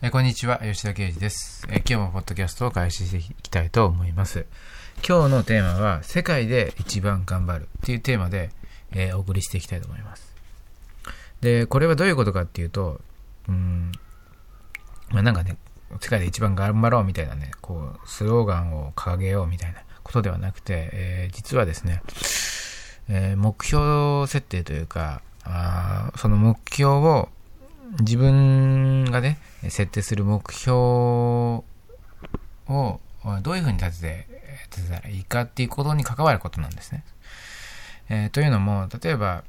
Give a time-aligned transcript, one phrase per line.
[0.00, 4.46] えこんにちは、吉田圭司です、え今日もポッドキャストを開始していきたいと思います。
[5.04, 8.50] 今日のテーマは、世界で一番頑張るっていうテーマで、
[8.92, 10.32] えーお送りしていきたいと思います。
[11.40, 13.00] で、これはどういうことかっていうと、
[13.48, 13.90] うん、
[15.10, 15.56] まあなんかね、
[16.00, 22.02] 世界で一番頑張ろうみたいなね、こう、スローガンを掲げようみたいなことではなくて、えー実はですね、
[23.08, 27.28] えー目標設定というか、あその目標を
[28.00, 31.64] 自分がね、設定する目標を
[33.42, 34.26] どういうふうに立てて、
[34.70, 37.04] 立てたらいいかっていうことに関わることなんですね。
[38.10, 39.44] えーというのも、例えば、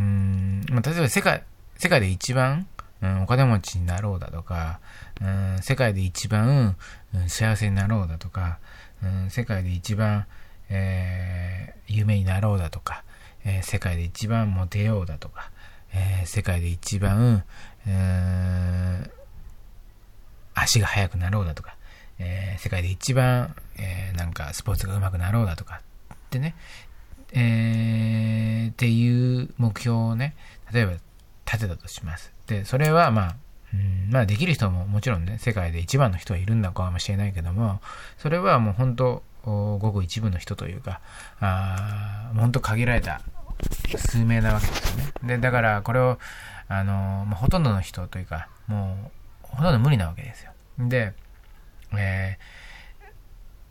[0.00, 1.42] うん、まあ、例えば世界、
[1.76, 2.66] 世界で一番、
[3.02, 4.80] うん、お金持ちになろうだとか、
[5.20, 6.76] うん、世界で一番、
[7.14, 8.58] うん幸せになろうだとか、
[9.02, 10.26] うん、世界で一番、
[10.68, 13.04] えー有名になろうだとか、
[13.44, 15.50] えー世界で一番モテようだとか、
[15.92, 17.44] えー世界で一番、
[17.86, 19.10] えー
[20.58, 21.76] 足が速くなろうだとか、
[22.18, 25.80] えー世界で一番、えーなんかスポーツが上手くなろうだとか
[26.14, 26.54] ってね、
[27.32, 30.34] えーっていう目標をね、
[30.72, 30.92] 例えば
[31.44, 32.32] 立てたとします。
[32.46, 33.36] で、それはまあ、
[33.74, 37.80] うんまあできる人ももちろんね、世界で一番の人はいるんだかもしれないけども、
[38.18, 41.00] それはもう本当、ごく一部の人というか、
[41.40, 43.20] あ本当限られた
[43.96, 45.12] 数名なわけですよね。
[45.22, 46.18] で、だからこれを、
[46.68, 49.10] あのまあ、ほとんどの人というか、も
[49.44, 50.52] う、ほとんど無理なわけですよ。
[50.78, 51.14] で、
[51.96, 52.66] えー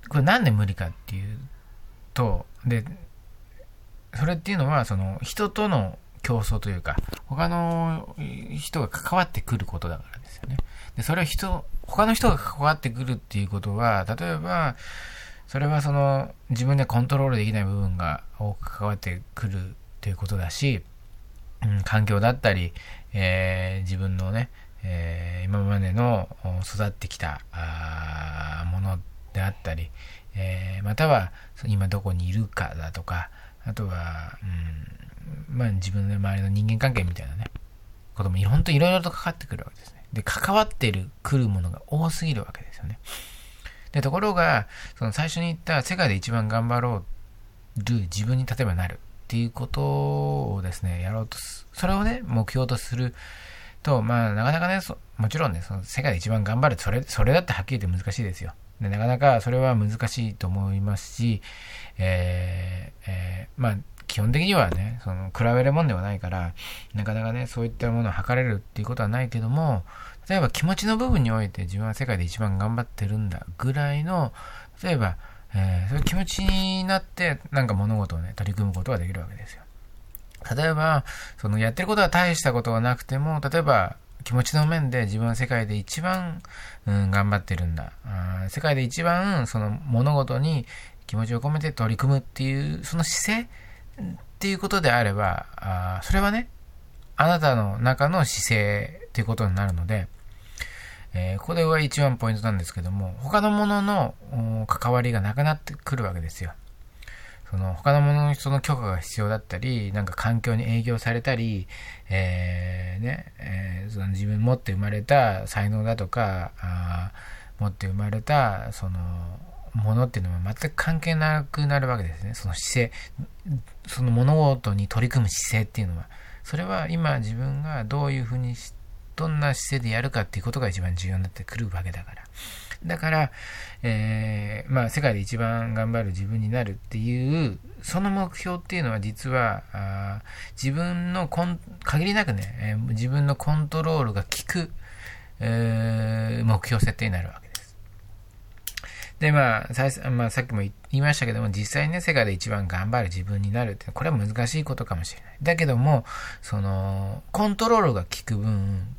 [0.07, 1.39] これなんで無理かっていう
[2.13, 2.85] と、で、
[4.13, 8.15] それっていうのは、その、人との競争というか、他の
[8.57, 10.57] 人が関わってくることだからですよね。
[10.95, 14.75] で、それを人、他の人が関わってくるっていうことは、例えば、
[15.47, 19.75] それはその、自分でコントロールできない部分が多く関わってくる
[20.05, 20.83] ということだし、
[21.63, 22.73] うん、環境だったり、
[23.11, 24.51] えー自分のね、
[24.83, 26.29] えー今までの
[26.63, 27.41] 育ってきた
[28.71, 28.99] もの
[29.33, 29.89] であったり、
[30.35, 31.31] えーまたは
[31.65, 33.31] 今どこにいるかだとか、
[33.65, 34.37] あとは、
[35.49, 37.45] うんまあ、自分の周りの人間関係みたいなね、
[38.13, 40.05] ことも本当いろいろと関わってくるわけですね。
[40.13, 42.99] で、関わってる、来るものが多すぎるわけですよね。
[43.91, 44.67] で、ところが、
[44.99, 47.03] その最初に言った世界で一番頑張ろ
[47.75, 53.15] うる自分に例えばなるっていうことをですね、やろうとす、それをね、目標とする
[53.81, 54.79] と、まあ、なかなかね、
[55.17, 58.53] もちろんね、その世界で一番頑張る、それ、それだってはっきり言って難しいですよ。
[58.79, 61.41] でなかなかそれは難しいと思いますし、
[61.97, 66.53] えーえーまあ、基本的にはね、その、比べるもんではないから、
[66.93, 69.83] なかなかね、そういったものを測れるっていうことはないけども、
[70.29, 74.33] 例えば気持ちの部分において自分は世界で一番頑張ってるんだぐらいの、
[74.83, 75.17] 例えば、
[75.55, 79.61] えーそういう気持ちになって、なんか物事をね、取り組むことができるわけですよ。
[80.55, 81.05] 例えば、
[81.37, 86.41] そのやってることは大したことはなくても、例えば気持ちの面で自分は世界で一番、
[86.85, 88.47] うん、頑張ってるんだあ。
[88.49, 90.65] 世界で一番その物事に
[91.07, 93.47] 気持ちを込めて取り組むっていう、その姿勢
[94.01, 96.49] っていうことであれば、あそれはね、
[97.15, 100.07] あなたの中の姿勢っていうことになるので、
[101.15, 104.13] えーこれは一番ポイントなんですけども、他のものの
[104.67, 106.53] 関わりがなくなってくるわけですよ。
[107.49, 111.67] その他のものの人の許可が必要だったり、なんか環境に営業されたり、
[112.09, 117.11] えーね、えーその自分持って生まれた才能だとか、あ
[117.59, 118.99] 持って生まれた、その、
[119.73, 122.33] ものっていうのは全く関係なくなるわけですね。
[122.33, 126.09] その姿勢、その物事に取り組む姿勢っていうのは。
[126.43, 128.73] それは今自分がどういうふうにし、
[129.15, 132.23] どんな姿勢でやるかっていうことが一番重要になってくるわけだから。
[132.85, 133.31] だから、
[133.83, 140.21] えーまあ、世界で一番頑張る自分になるっていう、その目標っていうのは実は、あ
[140.61, 144.71] 自分のコン、限りなくね、えー自分のコントロールが効く、
[145.39, 147.75] えー目標設定になるわけです。
[149.19, 155.37] で、まあ、さまあ、さっきも言いましたけども、実際ね、世界で一番頑張る自分になるって、これは難しいことかもしれない。
[155.41, 156.05] だけども、
[156.41, 158.95] その、コントロールが効く分、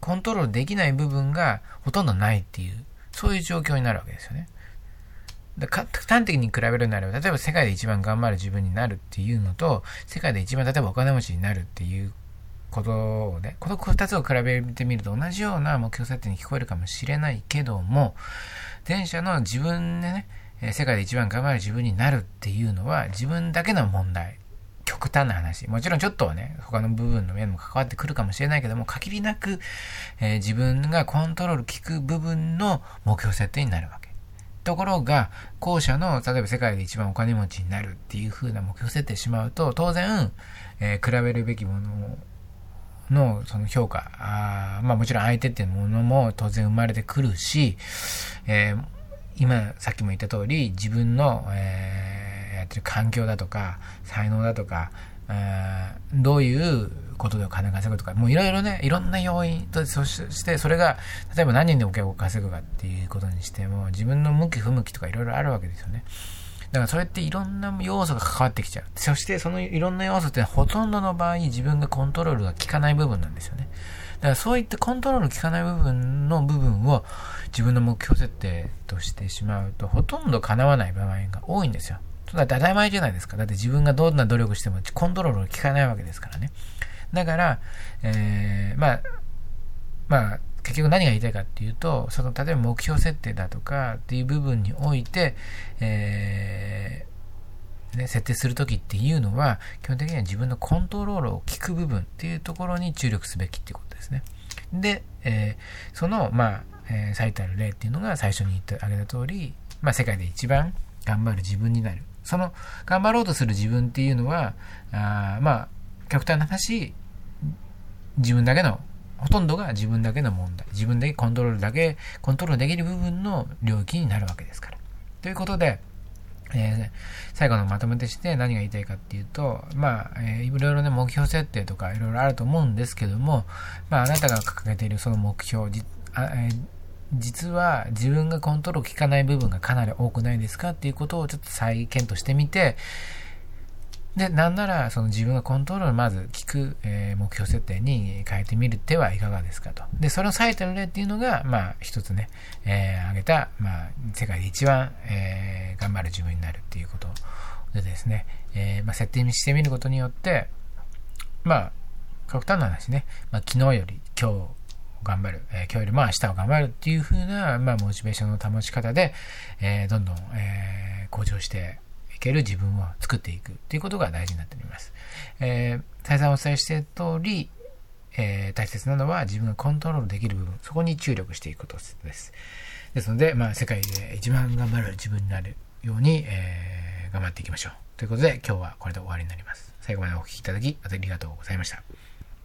[0.00, 4.48] コントロールできない部分がほとんどないっていう、そういう状況になるわけですよね。
[5.58, 12.12] でか端的に比べるならば、例えば世界で一番頑張る自分になるっていうのと、世界で一番例えばお金持ちになるっていう
[12.70, 12.90] こと
[13.30, 18.14] をね、この二つを比べてみると同じような目標設定に聞こえるかもしれないけども、
[18.86, 20.26] 前者の自分でね、
[20.72, 24.38] 世界で一番頑張る自分になるっていうのは自分だけの問題。
[24.98, 25.68] 極端な話。
[25.68, 29.60] もちろんちょっとはね、他の部分の面も関わってくるかもしれないけども、限りなく、
[30.20, 34.08] えー自分がコントロール効く部分の目標設定になるわけ。
[34.64, 40.32] ところが、後者の、例えば世界で一番お金持ちになるっていう風な目標設定しまうと、当然、
[40.80, 42.18] えー比べるべきもの
[43.10, 47.76] のその評価、あまあもちろん相手っていうものも当然生まれてくるし、
[48.46, 48.84] えー、
[49.36, 52.15] 今さっきも言った通り自分の、えー、
[52.80, 54.90] ってる環境だとか才能だとか、
[55.28, 60.98] えー、どういうことでお金稼ぐとか、もういろいろね、いろんな要因と、そしてそれが、
[61.34, 66.04] 例えば何人でお金を稼ぐかっていうことにしても、自分の向き不向きとかいろいろあるわけですよね。
[66.72, 68.84] だからそれっていろんな要素が関わってきちゃう。
[68.96, 73.68] そしてそのいろんな要素ってほとんどの場合自分がコントロールが効かない部分なんですよね。
[74.16, 77.04] だからそういったコントロール効かない部分の部分を
[77.48, 81.98] 自分の目標設定としてしまうとほとんど叶わない場合が多いんですよ。
[82.36, 83.36] だって当たり前じゃないですか。
[83.36, 86.50] だって自分がどんな努力してもコントロールが効かないわけですからね。
[87.12, 87.60] だから、
[88.02, 89.00] えー、まあ、
[90.08, 95.36] まあ、結局何が言いたいかっていうと、その、例えば目標設定だとかっていう部分において、
[95.80, 104.22] えー、ね、設定するときっていうのは、基本的には自分のコントロールを聞く部分っていうところに注力すべきっていうことですね。
[104.72, 110.74] で、えー、その、まあ、えー、最たる例っていうのが最初に言ってあげた通り、まあ、世界で一番
[111.04, 112.02] 頑張る自分になる。
[112.26, 112.52] その、
[112.84, 114.54] 頑張ろうとする自分っていうのは、
[114.92, 115.68] あまあ、
[116.08, 116.94] 極端な話、
[118.18, 118.80] 自分だけの
[119.18, 120.66] ほとんどが自分だけの問題。
[120.72, 124.78] 自分でコントロールだけ、コントロールできる部分の領域になるわけですから。
[125.22, 125.80] ということで、
[126.54, 126.96] えー、
[127.34, 133.44] 最後のまとめとして何が言いたいかっていうと、まあ、えー、いろいろね、目標設定とかいろいろあると思うんですけども、
[133.90, 135.70] まあ、あなたが掲げているその目標、
[136.14, 136.62] あえー、
[137.12, 142.76] 実は自分がコントロール効かない部分がかなり多くないですかっていうことをちょっと再検討してみて、
[144.16, 149.84] で、なんなら、その自分がコントロールまず聞く、えー、目標設定に変えてみる手はいかがですかと。
[150.00, 152.30] で、それを最たる例っていうのが、まあ、一つね、
[152.64, 157.08] えー、挙げた、まあ、世界で一番、えー、頑張る自分になるっていうこと
[157.74, 158.24] でですね、
[158.54, 160.48] えー、まあ、設定にしてみることによって、
[161.44, 161.72] まあ、
[162.32, 164.65] 極端な話ね、まあ、昨日より今日
[165.02, 169.14] 頑張る、えー、今日よりも明日を頑張るっていう風な、まあ、モチベーションの保ち方で、
[169.60, 171.78] えー、どんどん、えー、向上して
[172.14, 174.92] いける自分を作っていくということが大事になっております。
[175.40, 177.50] えー、再三お伝えしている通り、
[178.16, 182.32] えー、大切なのは自分がコントロールできる部分、そこに注力していくことです。
[182.94, 187.72] ですので、まあ、世界で一番頑張る自分になるように、えー、頑張っていきましょう。
[187.96, 189.74] ということで、今日はこれで終わりになります。
[189.80, 191.82] 最後までお聴きいただき、ありがとうございました。